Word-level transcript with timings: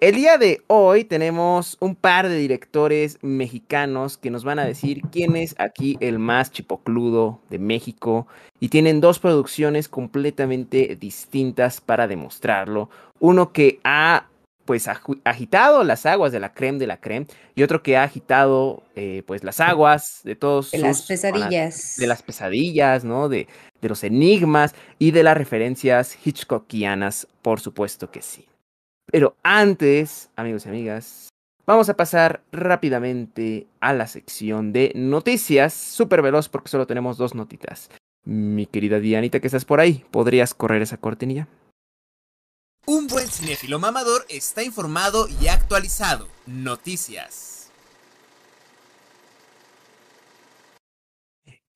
El 0.00 0.14
día 0.14 0.38
de 0.38 0.62
hoy 0.68 1.02
tenemos 1.02 1.76
un 1.80 1.96
par 1.96 2.28
de 2.28 2.36
directores 2.36 3.18
mexicanos 3.20 4.16
que 4.16 4.30
nos 4.30 4.44
van 4.44 4.60
a 4.60 4.64
decir 4.64 5.02
quién 5.10 5.34
es 5.34 5.56
aquí 5.58 5.96
el 5.98 6.20
más 6.20 6.52
chipocludo 6.52 7.40
de 7.50 7.58
México 7.58 8.28
y 8.60 8.68
tienen 8.68 9.00
dos 9.00 9.18
producciones 9.18 9.88
completamente 9.88 10.96
distintas 11.00 11.80
para 11.80 12.06
demostrarlo. 12.06 12.90
Uno 13.18 13.52
que 13.52 13.80
ha 13.82 14.28
pues 14.64 14.86
agitado 15.24 15.82
las 15.82 16.06
aguas 16.06 16.30
de 16.30 16.38
la 16.38 16.52
creme 16.52 16.78
de 16.78 16.86
la 16.86 17.00
creme 17.00 17.26
y 17.56 17.64
otro 17.64 17.82
que 17.82 17.96
ha 17.96 18.04
agitado 18.04 18.84
eh, 18.94 19.24
pues 19.26 19.42
las 19.42 19.58
aguas 19.58 20.20
de 20.22 20.36
todos 20.36 20.70
de 20.70 20.78
las 20.78 21.02
pesadillas. 21.02 21.96
de 21.96 22.06
las 22.06 22.22
pesadillas 22.22 23.02
no 23.02 23.28
de, 23.28 23.48
de 23.80 23.88
los 23.88 24.04
enigmas 24.04 24.76
y 25.00 25.10
de 25.10 25.24
las 25.24 25.36
referencias 25.36 26.16
hitchcockianas 26.24 27.26
por 27.42 27.58
supuesto 27.60 28.12
que 28.12 28.22
sí 28.22 28.46
pero 29.10 29.36
antes, 29.42 30.30
amigos 30.36 30.66
y 30.66 30.68
amigas, 30.68 31.28
vamos 31.66 31.88
a 31.88 31.96
pasar 31.96 32.42
rápidamente 32.52 33.66
a 33.80 33.92
la 33.92 34.06
sección 34.06 34.72
de 34.72 34.92
noticias, 34.94 35.74
súper 35.74 36.22
veloz 36.22 36.48
porque 36.48 36.68
solo 36.68 36.86
tenemos 36.86 37.16
dos 37.16 37.34
notitas. 37.34 37.90
Mi 38.24 38.66
querida 38.66 39.00
Dianita, 39.00 39.40
que 39.40 39.46
estás 39.46 39.64
por 39.64 39.80
ahí, 39.80 40.04
¿podrías 40.10 40.52
correr 40.54 40.82
esa 40.82 40.98
cortinilla? 40.98 41.48
Un 42.86 43.06
buen 43.06 43.28
cinéfilo 43.28 43.78
mamador 43.78 44.24
está 44.28 44.62
informado 44.62 45.28
y 45.40 45.48
actualizado. 45.48 46.28
Noticias. 46.46 47.57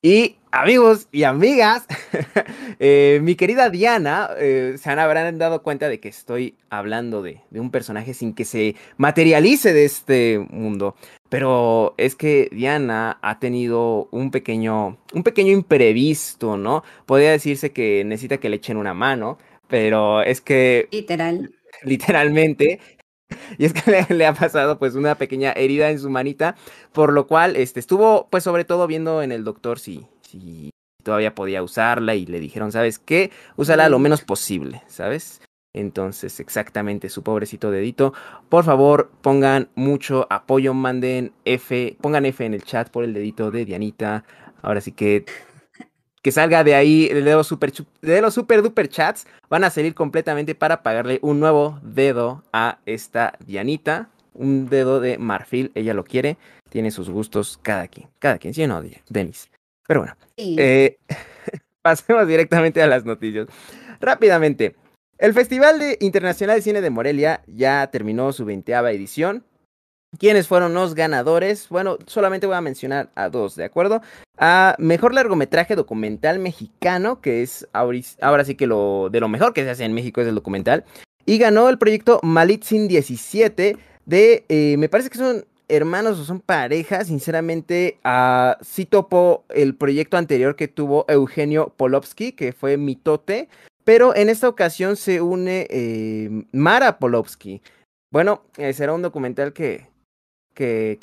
Y 0.05 0.35
amigos 0.51 1.07
y 1.13 1.23
amigas, 1.23 1.87
eh, 2.81 3.21
mi 3.23 3.37
querida 3.37 3.71
Diana, 3.71 4.31
eh, 4.37 4.75
se 4.77 4.91
habrán 4.91 5.39
dado 5.39 5.63
cuenta 5.63 5.89
de 5.89 6.01
que 6.01 6.09
estoy 6.09 6.57
hablando 6.71 7.23
de, 7.23 7.41
de, 7.51 7.61
un 7.61 7.71
personaje 7.71 8.13
sin 8.13 8.35
que 8.35 8.45
se 8.45 8.75
materialice 8.97 9.73
de 9.73 9.85
este 9.85 10.45
mundo. 10.51 10.97
Pero 11.29 11.95
es 11.99 12.17
que 12.17 12.49
Diana 12.51 13.21
ha 13.23 13.39
tenido 13.39 14.09
un 14.11 14.33
pequeño, 14.33 14.99
un 15.13 15.23
pequeño 15.23 15.53
imprevisto, 15.53 16.57
¿no? 16.57 16.83
Podría 17.07 17.31
decirse 17.31 17.71
que 17.71 18.03
necesita 18.05 18.39
que 18.39 18.49
le 18.49 18.57
echen 18.57 18.79
una 18.79 18.95
mano, 18.95 19.39
pero 19.69 20.23
es 20.23 20.41
que... 20.41 20.89
Literal. 20.91 21.55
Literalmente, 21.85 22.81
y 23.59 23.65
es 23.65 23.73
que 23.73 24.07
le, 24.15 24.27
ha 24.27 24.35
pasado 24.35 24.79
pues 24.79 24.95
una 24.95 25.17
pequeña 25.17 25.53
herida 25.53 25.91
en 25.91 25.99
su 25.99 26.11
manita, 26.11 26.57
por 26.93 27.13
lo 27.13 27.27
cual 27.27 27.57
este, 27.57 27.81
estuvo 27.81 28.29
pues 28.31 28.45
sobre 28.45 28.65
todo 28.65 28.87
viendo 28.87 29.23
en 29.23 29.33
el 29.33 29.45
doctor 29.45 29.79
si, 29.79 30.07
si 30.23 30.71
todavía 31.03 31.35
podía 31.35 31.63
usarla 31.63 32.15
y 32.15 32.27
le 32.27 32.41
dijeron, 32.41 32.73
¿sabes 32.73 32.99
qué? 32.99 33.31
Úsala 33.57 33.89
lo 33.89 33.99
menos 33.99 34.23
posible, 34.23 34.83
¿sabes? 34.87 35.41
Entonces, 35.75 36.39
exactamente, 36.39 37.09
su 37.09 37.23
pobrecito 37.23 37.71
dedito. 37.71 38.13
Por 38.49 38.65
favor, 38.65 39.11
pongan 39.23 39.71
mucho 39.75 40.27
apoyo, 40.29 40.75
manden 40.75 41.33
F, 41.47 41.97
pongan 42.01 42.27
F 42.27 42.45
en 42.45 42.53
el 42.55 42.63
chat 42.63 42.91
por 42.91 43.05
el 43.05 43.15
dedito 43.15 43.51
de 43.51 43.65
Dianita. 43.65 44.25
Ahora 44.61 44.83
sí 44.83 44.93
que 44.93 45.25
que 46.23 46.33
salga 46.33 46.65
de 46.65 46.75
ahí 46.75 47.09
de 47.09 47.21
los 47.21 47.47
super, 47.47 47.73
de 48.01 48.23
los 48.23 48.35
super 48.35 48.63
duper 48.63 48.89
chats, 48.89 49.27
van 49.51 49.65
a 49.65 49.71
salir 49.71 49.95
completamente 49.95 50.55
para 50.55 50.83
pagarle 50.83 51.19
un 51.23 51.41
nuevo 51.41 51.79
dedo 51.83 52.45
a 52.53 52.79
esta 52.87 53.35
Dianita. 53.45 54.09
Un 54.35 54.71
dedo 54.71 54.99
de 55.01 55.19
marfil, 55.19 55.73
ella 55.75 55.93
lo 55.93 56.05
quiere, 56.05 56.39
tiene 56.71 56.91
sus 56.91 57.11
gustos 57.11 57.59
cada 57.61 57.87
quien, 57.87 58.09
cada 58.19 58.39
quien, 58.39 58.55
¿sí 58.55 58.65
o 58.65 58.69
no, 58.69 58.83
Denis? 59.11 59.51
Pero 59.87 60.01
bueno, 60.01 60.17
eh, 60.39 60.97
pasemos 61.83 62.27
directamente 62.27 62.81
a 62.81 62.87
las 62.87 63.05
noticias. 63.05 63.47
Rápidamente, 64.01 64.75
el 65.19 65.35
Festival 65.35 65.79
de 65.79 65.99
Internacional 66.01 66.57
de 66.57 66.63
Cine 66.63 66.81
de 66.81 66.89
Morelia 66.91 67.43
ya 67.47 67.87
terminó 67.89 68.33
su 68.33 68.47
veinteava 68.47 68.91
edición. 68.91 69.45
¿Quiénes 70.19 70.47
fueron 70.47 70.75
los 70.75 70.95
ganadores? 70.95 71.69
Bueno, 71.69 71.99
solamente 72.07 72.47
voy 72.47 72.57
a 72.57 72.61
mencionar 72.61 73.11
a 73.15 73.29
dos, 73.29 73.57
¿de 73.57 73.65
acuerdo? 73.65 74.03
A 74.39 74.77
mejor 74.79 75.15
largometraje 75.15 75.75
documental 75.75 76.39
mexicano, 76.39 77.21
que 77.21 77.43
es 77.43 77.67
ahora 77.73 78.45
sí 78.45 78.55
que 78.55 78.67
lo 78.67 79.09
de 79.11 79.21
lo 79.21 79.29
mejor 79.29 79.55
que 79.55 79.65
se 79.65 79.71
hace 79.71 79.85
en 79.85 79.95
México 79.95 80.21
es 80.21 80.29
el 80.29 80.35
documental. 80.35 80.85
Y 81.25 81.39
ganó 81.39 81.69
el 81.69 81.79
proyecto 81.79 82.21
Malitzin 82.23 82.89
17 82.89 83.77
de, 84.05 84.45
eh, 84.49 84.77
me 84.79 84.89
parece 84.89 85.09
que 85.09 85.19
son 85.19 85.45
hermanos 85.69 86.19
o 86.19 86.25
son 86.25 86.41
parejas, 86.41 87.07
sinceramente, 87.07 87.99
uh, 88.05 88.63
sí 88.63 88.85
topo 88.85 89.45
el 89.49 89.75
proyecto 89.75 90.17
anterior 90.17 90.57
que 90.57 90.69
tuvo 90.69 91.07
Eugenio 91.09 91.73
Polovsky, 91.77 92.33
que 92.33 92.53
fue 92.53 92.77
Mitote, 92.77 93.49
pero 93.85 94.15
en 94.15 94.29
esta 94.29 94.49
ocasión 94.49 94.97
se 94.97 95.23
une 95.23 95.67
eh, 95.71 96.45
Mara 96.53 96.99
Polovsky. 96.99 97.63
Bueno, 98.11 98.43
eh, 98.59 98.73
será 98.75 98.93
un 98.93 99.03
documental 99.03 99.53
que, 99.53 99.87
que, 100.55 100.99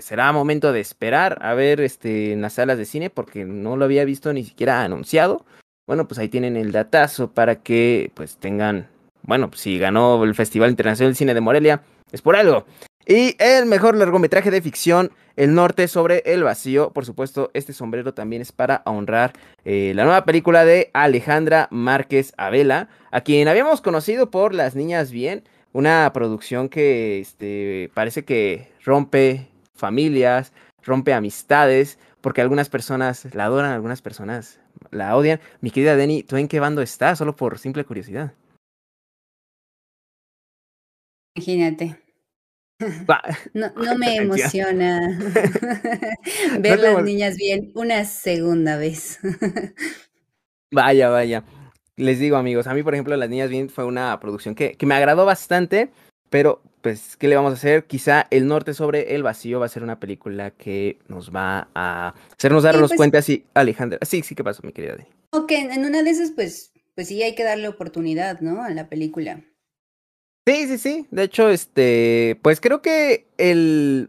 será 0.00 0.32
momento 0.32 0.72
de 0.72 0.80
esperar 0.80 1.38
a 1.42 1.54
ver 1.54 1.80
este, 1.80 2.32
en 2.32 2.42
las 2.42 2.54
salas 2.54 2.78
de 2.78 2.84
cine 2.84 3.10
porque 3.10 3.44
no 3.44 3.76
lo 3.76 3.84
había 3.84 4.04
visto 4.04 4.32
ni 4.32 4.44
siquiera 4.44 4.82
anunciado. 4.82 5.44
Bueno, 5.86 6.08
pues 6.08 6.18
ahí 6.18 6.28
tienen 6.28 6.56
el 6.56 6.72
datazo 6.72 7.30
para 7.30 7.62
que 7.62 8.10
pues 8.14 8.36
tengan, 8.38 8.88
bueno, 9.22 9.48
pues, 9.48 9.60
si 9.60 9.78
ganó 9.78 10.22
el 10.24 10.34
Festival 10.34 10.70
Internacional 10.70 11.10
del 11.10 11.16
Cine 11.16 11.34
de 11.34 11.40
Morelia, 11.40 11.82
es 12.10 12.22
por 12.22 12.36
algo. 12.36 12.66
Y 13.08 13.36
el 13.38 13.66
mejor 13.66 13.96
largometraje 13.96 14.50
de 14.50 14.60
ficción, 14.60 15.12
El 15.36 15.54
Norte 15.54 15.86
sobre 15.86 16.24
el 16.26 16.42
Vacío. 16.42 16.90
Por 16.90 17.06
supuesto, 17.06 17.52
este 17.54 17.72
sombrero 17.72 18.14
también 18.14 18.42
es 18.42 18.50
para 18.50 18.82
honrar 18.84 19.32
eh, 19.64 19.92
la 19.94 20.02
nueva 20.02 20.24
película 20.24 20.64
de 20.64 20.90
Alejandra 20.92 21.68
Márquez 21.70 22.32
Abela, 22.36 22.88
a 23.12 23.20
quien 23.20 23.46
habíamos 23.46 23.80
conocido 23.80 24.32
por 24.32 24.54
Las 24.54 24.74
Niñas 24.74 25.12
Bien 25.12 25.44
una 25.76 26.10
producción 26.14 26.70
que 26.70 27.20
este, 27.20 27.90
parece 27.92 28.24
que 28.24 28.72
rompe 28.82 29.46
familias, 29.74 30.54
rompe 30.82 31.12
amistades, 31.12 31.98
porque 32.22 32.40
algunas 32.40 32.70
personas 32.70 33.28
la 33.34 33.44
adoran, 33.44 33.72
algunas 33.72 34.00
personas 34.00 34.58
la 34.90 35.14
odian. 35.14 35.38
Mi 35.60 35.70
querida 35.70 35.94
Denny, 35.94 36.22
¿tú 36.22 36.38
en 36.38 36.48
qué 36.48 36.60
bando 36.60 36.80
estás? 36.80 37.18
Solo 37.18 37.36
por 37.36 37.58
simple 37.58 37.84
curiosidad. 37.84 38.32
Imagínate. 41.34 42.02
No, 43.54 43.72
no 43.74 43.96
me 43.98 44.16
emociona 44.16 45.18
ver 46.60 46.78
las 46.78 47.02
niñas 47.02 47.36
bien 47.36 47.72
una 47.74 48.04
segunda 48.04 48.76
vez. 48.76 49.18
Vaya, 50.70 51.08
vaya 51.08 51.42
les 51.96 52.18
digo 52.18 52.36
amigos, 52.36 52.66
a 52.66 52.74
mí 52.74 52.82
por 52.82 52.94
ejemplo 52.94 53.16
Las 53.16 53.28
Niñas 53.28 53.50
Bien 53.50 53.68
fue 53.68 53.84
una 53.84 54.18
producción 54.20 54.54
que, 54.54 54.74
que 54.74 54.86
me 54.86 54.94
agradó 54.94 55.24
bastante, 55.24 55.90
pero 56.30 56.60
pues, 56.82 57.16
¿qué 57.16 57.26
le 57.26 57.36
vamos 57.36 57.50
a 57.52 57.56
hacer? 57.56 57.86
Quizá 57.86 58.28
El 58.30 58.46
Norte 58.46 58.74
sobre 58.74 59.14
el 59.14 59.22
Vacío 59.22 59.58
va 59.58 59.66
a 59.66 59.70
ser 59.70 59.82
una 59.82 59.98
película 59.98 60.52
que 60.52 60.98
nos 61.08 61.34
va 61.34 61.68
a 61.74 62.14
hacernos 62.36 62.62
darnos 62.62 62.90
pues 62.90 62.96
cuenta 62.96 63.18
así, 63.18 63.44
Alejandra. 63.54 63.98
Sí, 64.02 64.22
sí, 64.22 64.34
¿qué 64.34 64.44
pasó, 64.44 64.62
mi 64.62 64.72
querida 64.72 64.92
Dani? 64.92 65.08
Ok, 65.32 65.50
en 65.50 65.84
una 65.84 66.02
de 66.02 66.10
esas, 66.10 66.30
pues, 66.30 66.72
pues 66.94 67.08
sí 67.08 67.22
hay 67.22 67.34
que 67.34 67.42
darle 67.42 67.68
oportunidad, 67.68 68.40
¿no? 68.40 68.62
A 68.62 68.70
la 68.70 68.88
película. 68.88 69.42
Sí, 70.46 70.68
sí, 70.68 70.78
sí. 70.78 71.06
De 71.10 71.24
hecho, 71.24 71.48
este, 71.48 72.38
pues 72.42 72.60
creo 72.60 72.82
que 72.82 73.26
el... 73.36 74.08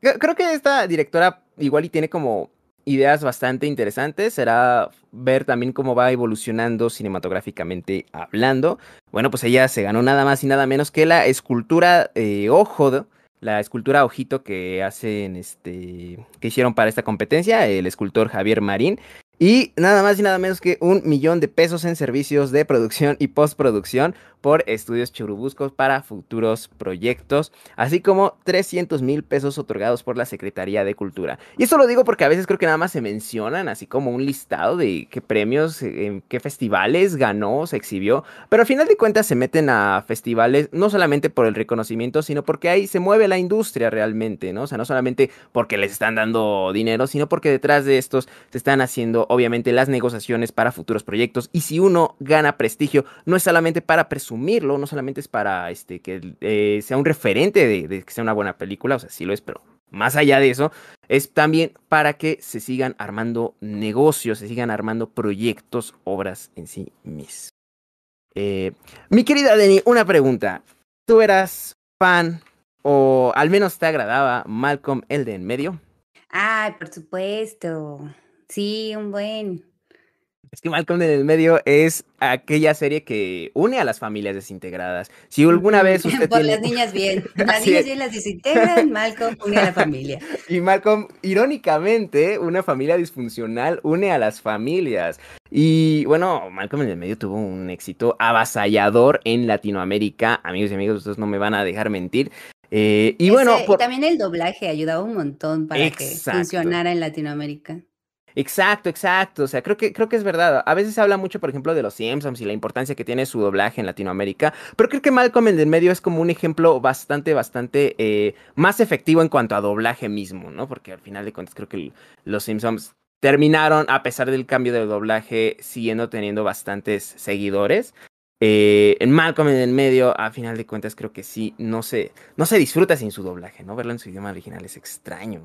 Creo 0.00 0.34
que 0.34 0.52
esta 0.52 0.86
directora 0.86 1.42
igual 1.56 1.86
y 1.86 1.88
tiene 1.88 2.10
como 2.10 2.50
ideas 2.88 3.22
bastante 3.22 3.66
interesantes. 3.66 4.34
Será 4.34 4.90
ver 5.12 5.44
también 5.44 5.72
cómo 5.72 5.94
va 5.94 6.10
evolucionando 6.10 6.90
cinematográficamente 6.90 8.06
hablando. 8.12 8.78
Bueno, 9.12 9.30
pues 9.30 9.44
ella 9.44 9.68
se 9.68 9.82
ganó 9.82 10.02
nada 10.02 10.24
más 10.24 10.42
y 10.44 10.46
nada 10.46 10.66
menos 10.66 10.90
que 10.90 11.06
la 11.06 11.26
escultura 11.26 12.10
eh, 12.14 12.48
Ojo, 12.50 13.06
la 13.40 13.60
escultura 13.60 14.04
Ojito 14.04 14.42
que 14.42 14.82
hacen 14.82 15.36
este 15.36 16.26
que 16.40 16.48
hicieron 16.48 16.74
para 16.74 16.88
esta 16.88 17.04
competencia 17.04 17.66
el 17.66 17.86
escultor 17.86 18.28
Javier 18.28 18.60
Marín 18.60 18.98
y 19.38 19.72
nada 19.76 20.02
más 20.02 20.18
y 20.18 20.22
nada 20.22 20.38
menos 20.38 20.60
que 20.60 20.78
un 20.80 21.02
millón 21.04 21.38
de 21.38 21.48
pesos 21.48 21.84
en 21.84 21.94
servicios 21.94 22.50
de 22.50 22.64
producción 22.64 23.16
y 23.20 23.28
postproducción 23.28 24.14
por 24.40 24.64
estudios 24.66 25.12
churubuscos 25.12 25.72
para 25.72 26.02
futuros 26.02 26.68
proyectos, 26.68 27.52
así 27.76 28.00
como 28.00 28.36
300 28.44 29.02
mil 29.02 29.22
pesos 29.24 29.58
otorgados 29.58 30.02
por 30.02 30.16
la 30.16 30.26
Secretaría 30.26 30.84
de 30.84 30.94
Cultura. 30.94 31.38
Y 31.56 31.64
esto 31.64 31.76
lo 31.76 31.86
digo 31.86 32.04
porque 32.04 32.24
a 32.24 32.28
veces 32.28 32.46
creo 32.46 32.58
que 32.58 32.66
nada 32.66 32.78
más 32.78 32.92
se 32.92 33.00
mencionan 33.00 33.68
así 33.68 33.86
como 33.86 34.10
un 34.10 34.24
listado 34.24 34.76
de 34.76 35.08
qué 35.10 35.20
premios, 35.20 35.82
en 35.82 36.22
qué 36.28 36.40
festivales 36.40 37.16
ganó, 37.16 37.66
se 37.66 37.76
exhibió, 37.76 38.24
pero 38.48 38.62
al 38.62 38.66
final 38.66 38.86
de 38.86 38.96
cuentas 38.96 39.26
se 39.26 39.34
meten 39.34 39.70
a 39.70 40.04
festivales 40.06 40.68
no 40.72 40.90
solamente 40.90 41.30
por 41.30 41.46
el 41.46 41.54
reconocimiento, 41.54 42.22
sino 42.22 42.44
porque 42.44 42.68
ahí 42.68 42.86
se 42.86 43.00
mueve 43.00 43.28
la 43.28 43.38
industria 43.38 43.90
realmente, 43.90 44.52
¿no? 44.52 44.62
O 44.62 44.66
sea, 44.66 44.78
no 44.78 44.84
solamente 44.84 45.30
porque 45.52 45.78
les 45.78 45.92
están 45.92 46.14
dando 46.14 46.72
dinero, 46.72 47.06
sino 47.06 47.28
porque 47.28 47.50
detrás 47.50 47.84
de 47.84 47.98
estos 47.98 48.28
se 48.50 48.58
están 48.58 48.80
haciendo 48.80 49.26
obviamente 49.28 49.72
las 49.72 49.88
negociaciones 49.88 50.52
para 50.52 50.72
futuros 50.72 51.04
proyectos 51.04 51.50
y 51.52 51.60
si 51.60 51.78
uno 51.78 52.16
gana 52.18 52.56
prestigio, 52.56 53.04
no 53.24 53.36
es 53.36 53.42
solamente 53.42 53.80
para 53.80 54.08
presumirlo, 54.08 54.78
no 54.78 54.86
solamente 54.86 55.20
es 55.20 55.28
para 55.28 55.70
este, 55.70 56.00
que 56.00 56.34
eh, 56.40 56.80
sea 56.82 56.96
un 56.96 57.04
referente 57.04 57.66
de, 57.66 58.02
que 58.02 58.12
sea 58.12 58.22
una 58.22 58.32
buena 58.32 58.58
película, 58.58 58.96
o 58.96 58.98
sea, 58.98 59.10
sí 59.10 59.24
lo 59.24 59.32
es, 59.32 59.40
pero 59.40 59.62
más 59.90 60.16
allá 60.16 60.40
de 60.40 60.50
eso, 60.50 60.72
es 61.08 61.32
también 61.32 61.72
para 61.88 62.14
que 62.14 62.38
se 62.42 62.60
sigan 62.60 62.94
armando 62.98 63.54
negocios, 63.60 64.38
se 64.38 64.48
sigan 64.48 64.70
armando 64.70 65.10
proyectos, 65.10 65.94
obras 66.04 66.50
en 66.56 66.66
sí 66.66 66.92
mismas. 67.04 67.50
Eh, 68.34 68.72
mi 69.08 69.24
querida 69.24 69.56
Denny, 69.56 69.80
una 69.84 70.04
pregunta. 70.04 70.62
¿tú 71.08 71.22
eras 71.22 71.72
fan 71.98 72.42
o 72.82 73.32
al 73.34 73.48
menos 73.48 73.78
te 73.78 73.86
agradaba 73.86 74.44
Malcolm 74.46 75.00
el 75.08 75.24
de 75.24 75.34
en 75.34 75.46
medio? 75.46 75.80
Ay, 76.28 76.74
por 76.78 76.92
supuesto. 76.92 78.00
Sí, 78.48 78.94
un 78.96 79.10
buen. 79.10 79.64
Es 80.50 80.62
que 80.62 80.70
Malcolm 80.70 81.02
en 81.02 81.10
el 81.10 81.24
medio 81.26 81.60
es 81.66 82.06
aquella 82.20 82.72
serie 82.72 83.04
que 83.04 83.50
une 83.52 83.78
a 83.78 83.84
las 83.84 83.98
familias 83.98 84.34
desintegradas. 84.34 85.10
Si 85.28 85.44
alguna 85.44 85.82
vez 85.82 86.02
usted 86.06 86.26
Por 86.26 86.38
tiene... 86.38 86.54
las 86.54 86.62
niñas 86.62 86.92
bien. 86.94 87.24
Las 87.36 87.66
niñas 87.66 87.84
bien 87.84 87.98
las 87.98 88.12
desintegran, 88.12 88.90
Malcolm 88.90 89.36
une 89.44 89.58
a 89.58 89.64
la 89.66 89.72
familia. 89.74 90.18
Y 90.48 90.60
Malcolm, 90.62 91.08
irónicamente, 91.20 92.38
una 92.38 92.62
familia 92.62 92.96
disfuncional 92.96 93.80
une 93.82 94.10
a 94.10 94.16
las 94.16 94.40
familias. 94.40 95.20
Y 95.50 96.06
bueno, 96.06 96.48
Malcolm 96.50 96.82
en 96.84 96.88
el 96.90 96.96
medio 96.96 97.18
tuvo 97.18 97.34
un 97.36 97.68
éxito 97.68 98.16
avasallador 98.18 99.20
en 99.24 99.46
Latinoamérica. 99.46 100.40
Amigos 100.42 100.70
y 100.70 100.74
amigos, 100.74 100.96
ustedes 100.98 101.18
no 101.18 101.26
me 101.26 101.36
van 101.36 101.52
a 101.52 101.62
dejar 101.64 101.90
mentir. 101.90 102.30
Eh, 102.70 103.16
y 103.18 103.28
bueno, 103.28 103.54
por- 103.66 103.78
también 103.78 104.04
el 104.04 104.16
doblaje 104.16 104.68
ayudaba 104.68 105.02
un 105.02 105.14
montón 105.14 105.68
para 105.68 105.90
que 105.90 106.06
funcionara 106.06 106.90
en 106.92 107.00
Latinoamérica. 107.00 107.80
Exacto, 108.38 108.88
exacto. 108.88 109.42
O 109.42 109.48
sea, 109.48 109.62
creo 109.62 109.76
que, 109.76 109.92
creo 109.92 110.08
que 110.08 110.14
es 110.14 110.22
verdad. 110.22 110.62
A 110.64 110.74
veces 110.74 110.94
se 110.94 111.00
habla 111.00 111.16
mucho, 111.16 111.40
por 111.40 111.50
ejemplo, 111.50 111.74
de 111.74 111.82
los 111.82 111.94
Simpsons 111.94 112.40
y 112.40 112.44
la 112.44 112.52
importancia 112.52 112.94
que 112.94 113.04
tiene 113.04 113.26
su 113.26 113.40
doblaje 113.40 113.80
en 113.80 113.86
Latinoamérica. 113.86 114.54
Pero 114.76 114.88
creo 114.88 115.02
que 115.02 115.10
Malcolm 115.10 115.48
en 115.48 115.58
el 115.58 115.66
medio 115.66 115.90
es 115.90 116.00
como 116.00 116.20
un 116.20 116.30
ejemplo 116.30 116.80
bastante, 116.80 117.34
bastante 117.34 117.96
eh, 117.98 118.36
más 118.54 118.78
efectivo 118.78 119.22
en 119.22 119.28
cuanto 119.28 119.56
a 119.56 119.60
doblaje 119.60 120.08
mismo, 120.08 120.52
¿no? 120.52 120.68
Porque 120.68 120.92
al 120.92 121.00
final 121.00 121.24
de 121.24 121.32
cuentas 121.32 121.56
creo 121.56 121.68
que 121.68 121.90
los 122.24 122.44
Simpsons 122.44 122.94
terminaron, 123.18 123.86
a 123.88 124.04
pesar 124.04 124.30
del 124.30 124.46
cambio 124.46 124.72
de 124.72 124.86
doblaje, 124.86 125.56
siguiendo 125.58 126.08
teniendo 126.08 126.44
bastantes 126.44 127.14
seguidores. 127.16 127.92
Eh, 128.40 128.96
en 129.00 129.10
Malcolm 129.10 129.48
en 129.48 129.56
el 129.56 129.72
medio, 129.72 130.16
a 130.16 130.30
final 130.30 130.56
de 130.56 130.64
cuentas, 130.64 130.94
creo 130.94 131.12
que 131.12 131.24
sí, 131.24 131.54
no 131.58 131.82
se, 131.82 132.12
no 132.36 132.46
se 132.46 132.56
disfruta 132.56 132.96
sin 132.96 133.10
su 133.10 133.24
doblaje, 133.24 133.64
¿no? 133.64 133.74
Verlo 133.74 133.90
en 133.90 133.98
su 133.98 134.10
idioma 134.10 134.30
original 134.30 134.64
es 134.64 134.76
extraño. 134.76 135.42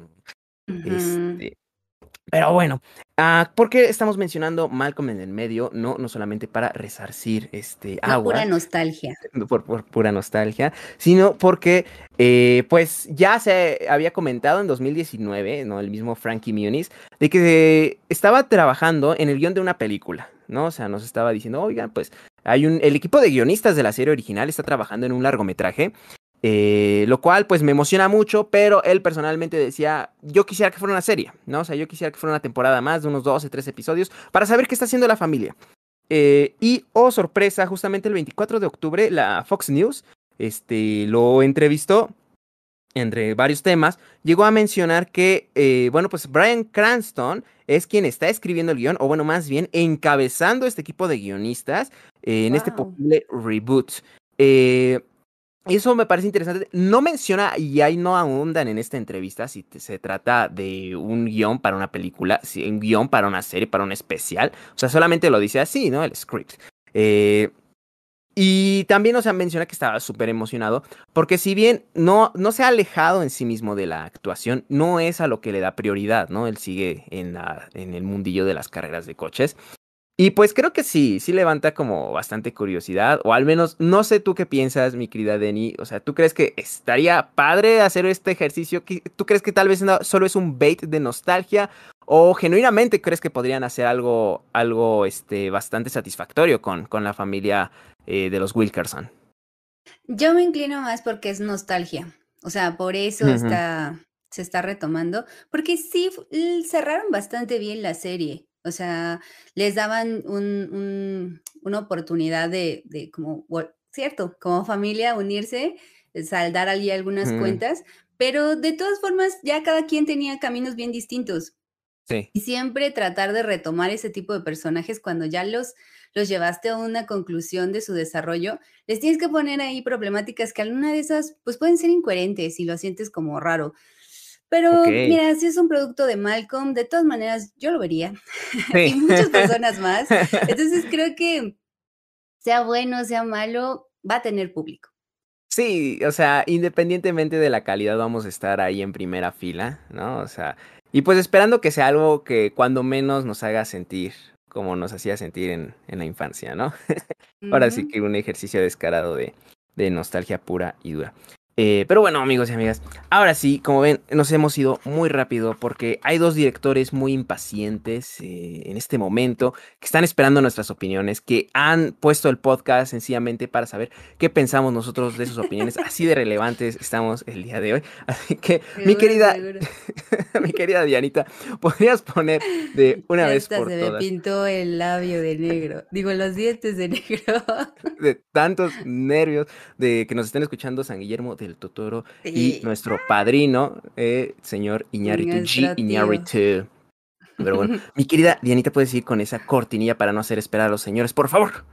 Este, 0.67 1.57
pero 2.33 2.51
bueno, 2.51 2.81
ah, 3.17 3.51
¿por 3.53 3.69
qué 3.69 3.85
estamos 3.89 4.17
mencionando 4.17 4.67
Malcolm 4.67 5.11
en 5.11 5.19
el 5.19 5.29
medio? 5.29 5.69
No, 5.71 5.97
no 5.99 6.09
solamente 6.09 6.47
para 6.47 6.69
resarcir 6.69 7.47
este 7.51 7.99
No, 8.01 8.13
agua, 8.13 8.33
pura 8.33 8.45
nostalgia. 8.45 9.13
por, 9.47 9.63
por 9.63 9.83
pura 9.83 10.11
nostalgia, 10.11 10.73
sino 10.97 11.37
porque, 11.37 11.85
eh, 12.17 12.63
pues, 12.69 13.07
ya 13.11 13.39
se 13.39 13.85
había 13.87 14.11
comentado 14.11 14.61
en 14.61 14.67
2019, 14.67 15.65
¿no? 15.65 15.79
El 15.79 15.91
mismo 15.91 16.15
Frankie 16.15 16.53
Muniz, 16.53 16.89
de 17.19 17.29
que 17.29 17.99
estaba 18.09 18.49
trabajando 18.49 19.15
en 19.15 19.29
el 19.29 19.37
guion 19.37 19.53
de 19.53 19.61
una 19.61 19.77
película, 19.77 20.29
¿no? 20.47 20.65
O 20.65 20.71
sea, 20.71 20.89
nos 20.89 21.05
estaba 21.05 21.31
diciendo, 21.33 21.61
oigan, 21.61 21.91
pues, 21.91 22.11
hay 22.43 22.65
un, 22.65 22.79
el 22.81 22.95
equipo 22.95 23.21
de 23.21 23.29
guionistas 23.29 23.75
de 23.75 23.83
la 23.83 23.91
serie 23.91 24.11
original 24.11 24.49
está 24.49 24.63
trabajando 24.63 25.05
en 25.05 25.11
un 25.11 25.21
largometraje, 25.21 25.93
eh, 26.45 27.05
lo 27.07 27.21
cual, 27.21 27.47
pues, 27.47 27.63
me 27.63 27.71
emociona 27.71 28.07
mucho, 28.09 28.49
pero 28.49 28.83
él 28.83 29.01
personalmente 29.01 29.57
decía, 29.57 30.11
yo 30.21 30.45
quisiera 30.45 30.69
que 30.69 30.77
fuera 30.77 30.93
una 30.93 31.01
serie, 31.01 31.31
¿no? 31.45 31.61
O 31.61 31.63
sea, 31.63 31.75
yo 31.75 31.87
quisiera 31.87 32.11
que 32.11 32.19
fuera 32.19 32.33
una 32.33 32.41
temporada 32.41 32.81
más 32.81 33.01
de 33.01 33.07
unos 33.07 33.23
12, 33.23 33.49
13 33.49 33.69
episodios, 33.69 34.11
para 34.31 34.45
saber 34.45 34.67
qué 34.67 34.75
está 34.75 34.85
haciendo 34.85 35.07
la 35.07 35.17
familia. 35.17 35.55
Eh, 36.09 36.55
y, 36.59 36.85
oh 36.91 37.11
sorpresa, 37.11 37.65
justamente 37.65 38.09
el 38.09 38.13
24 38.13 38.59
de 38.59 38.67
octubre, 38.67 39.09
la 39.09 39.45
Fox 39.47 39.69
News 39.69 40.03
este, 40.37 41.05
lo 41.07 41.41
entrevistó 41.41 42.09
entre 42.93 43.33
varios 43.35 43.63
temas. 43.63 43.97
Llegó 44.23 44.43
a 44.43 44.51
mencionar 44.51 45.11
que, 45.11 45.49
eh, 45.55 45.89
bueno, 45.91 46.09
pues 46.09 46.29
Brian 46.29 46.63
Cranston 46.63 47.43
es 47.67 47.87
quien 47.87 48.05
está 48.05 48.29
escribiendo 48.29 48.71
el 48.71 48.77
guion, 48.77 48.97
o 48.99 49.07
bueno, 49.07 49.23
más 49.23 49.49
bien 49.49 49.69
encabezando 49.71 50.65
este 50.65 50.81
equipo 50.81 51.07
de 51.07 51.17
guionistas 51.17 51.91
eh, 52.21 52.47
en 52.47 52.55
este 52.55 52.71
posible 52.71 53.25
reboot. 53.29 53.91
Eh, 54.37 54.99
eso 55.65 55.95
me 55.95 56.05
parece 56.05 56.27
interesante. 56.27 56.67
No 56.71 57.01
menciona 57.01 57.57
y 57.57 57.81
ahí 57.81 57.97
no 57.97 58.17
ahondan 58.17 58.67
en 58.67 58.77
esta 58.77 58.97
entrevista 58.97 59.47
si 59.47 59.65
se 59.77 59.99
trata 59.99 60.49
de 60.49 60.95
un 60.95 61.25
guion 61.25 61.59
para 61.59 61.77
una 61.77 61.91
película, 61.91 62.41
un 62.55 62.79
guion 62.79 63.09
para 63.09 63.27
una 63.27 63.41
serie, 63.41 63.67
para 63.67 63.83
un 63.83 63.91
especial. 63.91 64.51
O 64.75 64.77
sea, 64.77 64.89
solamente 64.89 65.29
lo 65.29 65.39
dice 65.39 65.59
así, 65.59 65.89
¿no? 65.89 66.03
El 66.03 66.15
script. 66.15 66.53
Eh, 66.93 67.51
y 68.35 68.85
también, 68.85 69.15
o 69.15 69.21
sea, 69.21 69.31
menciona 69.31 69.67
que 69.67 69.73
estaba 69.73 69.99
súper 69.99 70.27
emocionado, 70.27 70.83
porque 71.13 71.37
si 71.37 71.53
bien 71.53 71.85
no, 71.93 72.31
no 72.35 72.51
se 72.51 72.63
ha 72.63 72.69
alejado 72.69 73.21
en 73.21 73.29
sí 73.29 73.45
mismo 73.45 73.75
de 73.75 73.85
la 73.85 74.05
actuación, 74.05 74.65
no 74.69 74.99
es 74.99 75.21
a 75.21 75.27
lo 75.27 75.39
que 75.39 75.51
le 75.51 75.59
da 75.59 75.75
prioridad, 75.75 76.29
¿no? 76.29 76.47
Él 76.47 76.57
sigue 76.57 77.05
en, 77.11 77.33
la, 77.33 77.69
en 77.75 77.93
el 77.93 78.03
mundillo 78.03 78.45
de 78.45 78.55
las 78.55 78.69
carreras 78.69 79.05
de 79.05 79.15
coches. 79.15 79.55
Y 80.23 80.31
pues 80.31 80.53
creo 80.53 80.71
que 80.71 80.85
sí, 80.85 81.19
sí 81.19 81.33
levanta 81.33 81.73
como 81.73 82.13
bastante 82.13 82.53
curiosidad, 82.53 83.19
o 83.25 83.33
al 83.33 83.43
menos 83.43 83.75
no 83.79 84.05
sé 84.05 84.21
tú 84.21 84.35
qué 84.35 84.45
piensas, 84.45 84.95
mi 84.95 85.09
querida 85.09 85.37
Denny, 85.37 85.73
o 85.79 85.85
sea, 85.85 85.99
¿tú 85.99 86.15
crees 86.15 86.33
que 86.33 86.53
estaría 86.55 87.31
padre 87.35 87.81
hacer 87.81 88.05
este 88.05 88.31
ejercicio? 88.31 88.85
¿Qué- 88.85 89.01
¿Tú 89.17 89.25
crees 89.25 89.41
que 89.41 89.51
tal 89.51 89.67
vez 89.67 89.81
no- 89.81 90.01
solo 90.01 90.25
es 90.25 90.37
un 90.37 90.57
bait 90.57 90.81
de 90.81 91.01
nostalgia? 91.01 91.69
¿O 92.05 92.33
genuinamente 92.35 93.01
crees 93.01 93.19
que 93.19 93.29
podrían 93.31 93.65
hacer 93.65 93.85
algo, 93.85 94.45
algo 94.53 95.05
este, 95.05 95.49
bastante 95.49 95.89
satisfactorio 95.89 96.61
con, 96.61 96.85
con 96.85 97.03
la 97.03 97.13
familia 97.13 97.71
eh, 98.07 98.29
de 98.29 98.39
los 98.39 98.55
Wilkerson? 98.55 99.11
Yo 100.07 100.33
me 100.33 100.43
inclino 100.43 100.79
más 100.81 101.01
porque 101.01 101.31
es 101.31 101.41
nostalgia. 101.41 102.07
O 102.43 102.49
sea, 102.49 102.77
por 102.77 102.95
eso 102.95 103.27
está, 103.27 103.99
se 104.31 104.41
está 104.41 104.61
retomando. 104.61 105.25
Porque 105.51 105.75
sí 105.75 106.09
cerraron 106.65 107.11
bastante 107.11 107.59
bien 107.59 107.81
la 107.81 107.93
serie. 107.93 108.45
O 108.65 108.71
sea, 108.71 109.21
les 109.55 109.75
daban 109.75 110.23
un, 110.25 110.43
un- 110.73 111.41
una 111.61 111.79
oportunidad 111.79 112.49
de, 112.49 112.83
de 112.85 113.11
como, 113.11 113.45
cierto, 113.91 114.37
como 114.39 114.65
familia 114.65 115.15
unirse, 115.15 115.75
saldar 116.25 116.69
allí 116.69 116.91
algunas 116.91 117.33
cuentas. 117.33 117.83
Pero 118.17 118.55
de 118.55 118.73
todas 118.73 118.99
formas, 119.01 119.37
ya 119.43 119.63
cada 119.63 119.85
quien 119.85 120.05
tenía 120.05 120.39
caminos 120.39 120.75
bien 120.75 120.91
distintos. 120.91 121.55
Sí. 122.05 122.33
Y 122.35 122.41
siempre 122.41 122.89
tratar 122.91 123.31
de 123.33 123.43
retomar 123.43 123.91
ese 123.91 124.09
tipo 124.09 124.33
de 124.33 124.41
personajes 124.41 124.99
cuando 124.99 125.25
ya 125.25 125.43
los, 125.43 125.73
los 126.15 126.27
llevaste 126.27 126.69
a 126.69 126.77
una 126.77 127.05
conclusión 127.05 127.71
de 127.71 127.81
su 127.81 127.93
desarrollo, 127.93 128.59
les 128.87 128.99
tienes 128.99 129.19
que 129.19 129.29
poner 129.29 129.61
ahí 129.61 129.81
problemáticas 129.83 130.51
que 130.53 130.63
alguna 130.63 130.91
de 130.93 130.99
esas 130.99 131.37
pues 131.43 131.57
pueden 131.57 131.77
ser 131.77 131.91
incoherentes 131.91 132.59
y 132.59 132.65
lo 132.65 132.77
sientes 132.77 133.11
como 133.11 133.39
raro. 133.39 133.73
Pero 134.53 134.85
mira, 134.85 135.33
si 135.33 135.47
es 135.47 135.57
un 135.57 135.67
producto 135.67 136.05
de 136.05 136.15
Malcolm, 136.15 136.75
de 136.75 136.85
todas 136.85 137.05
maneras 137.05 137.55
yo 137.57 137.71
lo 137.71 137.79
vería 137.79 138.13
y 138.75 138.93
muchas 138.93 139.29
personas 139.31 139.79
más. 139.79 140.07
Entonces 140.11 140.85
creo 140.91 141.15
que 141.15 141.57
sea 142.37 142.61
bueno, 142.61 143.03
sea 143.03 143.23
malo, 143.23 143.89
va 144.07 144.17
a 144.17 144.21
tener 144.21 144.53
público. 144.53 144.91
Sí, 145.49 145.99
o 146.05 146.11
sea, 146.11 146.43
independientemente 146.45 147.37
de 147.37 147.49
la 147.49 147.63
calidad, 147.63 147.97
vamos 147.97 148.25
a 148.25 148.29
estar 148.29 148.61
ahí 148.61 148.83
en 148.83 148.93
primera 148.93 149.31
fila, 149.31 149.79
¿no? 149.89 150.19
O 150.19 150.27
sea, 150.27 150.55
y 150.91 151.01
pues 151.01 151.17
esperando 151.17 151.59
que 151.59 151.71
sea 151.71 151.87
algo 151.87 152.23
que 152.23 152.53
cuando 152.53 152.83
menos 152.83 153.25
nos 153.25 153.41
haga 153.41 153.65
sentir 153.65 154.13
como 154.49 154.75
nos 154.75 154.93
hacía 154.93 155.17
sentir 155.17 155.49
en, 155.49 155.73
en 155.87 155.97
la 155.97 156.05
infancia, 156.05 156.53
¿no? 156.53 156.73
Ahora 157.51 157.71
sí 157.71 157.87
que 157.87 158.01
un 158.01 158.15
ejercicio 158.15 158.61
descarado 158.61 159.15
de, 159.15 159.33
de 159.75 159.89
nostalgia 159.89 160.37
pura 160.37 160.75
y 160.83 160.91
dura. 160.91 161.15
Eh, 161.55 161.85
pero 161.87 162.01
bueno, 162.01 162.19
amigos 162.19 162.49
y 162.49 162.53
amigas, 162.53 162.81
ahora 163.11 163.35
sí, 163.35 163.59
como 163.59 163.81
ven, 163.81 164.01
nos 164.09 164.31
hemos 164.31 164.57
ido 164.57 164.79
muy 164.85 165.07
rápido 165.07 165.55
porque 165.59 165.99
hay 166.01 166.17
dos 166.17 166.33
directores 166.33 166.93
muy 166.93 167.13
impacientes 167.13 168.19
eh, 168.21 168.63
en 168.65 168.75
este 168.75 168.97
momento 168.97 169.53
que 169.79 169.85
están 169.85 170.03
esperando 170.03 170.41
nuestras 170.41 170.71
opiniones, 170.71 171.21
que 171.21 171.49
han 171.53 171.91
puesto 171.91 172.29
el 172.29 172.37
podcast 172.37 172.89
sencillamente 172.89 173.47
para 173.47 173.67
saber 173.67 173.91
qué 174.17 174.31
pensamos 174.31 174.73
nosotros 174.73 175.17
de 175.17 175.27
sus 175.27 175.37
opiniones. 175.37 175.77
Así 175.85 176.05
de 176.05 176.15
relevantes 176.15 176.75
estamos 176.75 177.23
el 177.27 177.43
día 177.43 177.61
de 177.61 177.73
hoy. 177.73 177.83
Así 178.07 178.35
que, 178.35 178.61
mi 178.85 178.95
querida, 178.95 179.35
mi 180.41 180.53
querida 180.53 180.83
Dianita, 180.83 181.27
¿podrías 181.59 182.01
poner 182.01 182.41
de 182.73 183.03
una 183.07 183.27
vez 183.27 183.47
por 183.47 183.69
se 183.69 183.91
me 183.91 183.97
pintó 183.99 184.47
el 184.47 184.79
labio 184.79 185.21
de 185.21 185.37
negro. 185.37 185.83
Digo, 185.91 186.11
los 186.13 186.35
dientes 186.35 186.77
de 186.77 186.89
negro. 186.89 187.43
de 187.99 188.15
tantos 188.31 188.73
nervios 188.85 189.47
de 189.77 190.07
que 190.07 190.15
nos 190.15 190.25
estén 190.25 190.41
escuchando 190.41 190.83
San 190.83 190.99
Guillermo 190.99 191.35
del 191.43 191.55
Totoro 191.55 192.05
y 192.23 192.59
nuestro 192.63 192.99
padrino, 193.07 193.81
eh, 193.95 194.35
señor 194.41 194.85
Iñárritu 194.91 195.37
G. 195.37 195.73
Iñárritu. 195.77 196.67
Pero 197.37 197.55
bueno, 197.55 197.79
mi 197.95 198.05
querida 198.05 198.39
Dianita, 198.41 198.71
puedes 198.71 198.93
ir 198.93 199.03
con 199.03 199.21
esa 199.21 199.45
cortinilla 199.45 199.97
para 199.97 200.13
no 200.13 200.19
hacer 200.19 200.37
esperar 200.37 200.67
a 200.67 200.71
los 200.71 200.81
señores, 200.81 201.13
por 201.13 201.29
favor. 201.29 201.65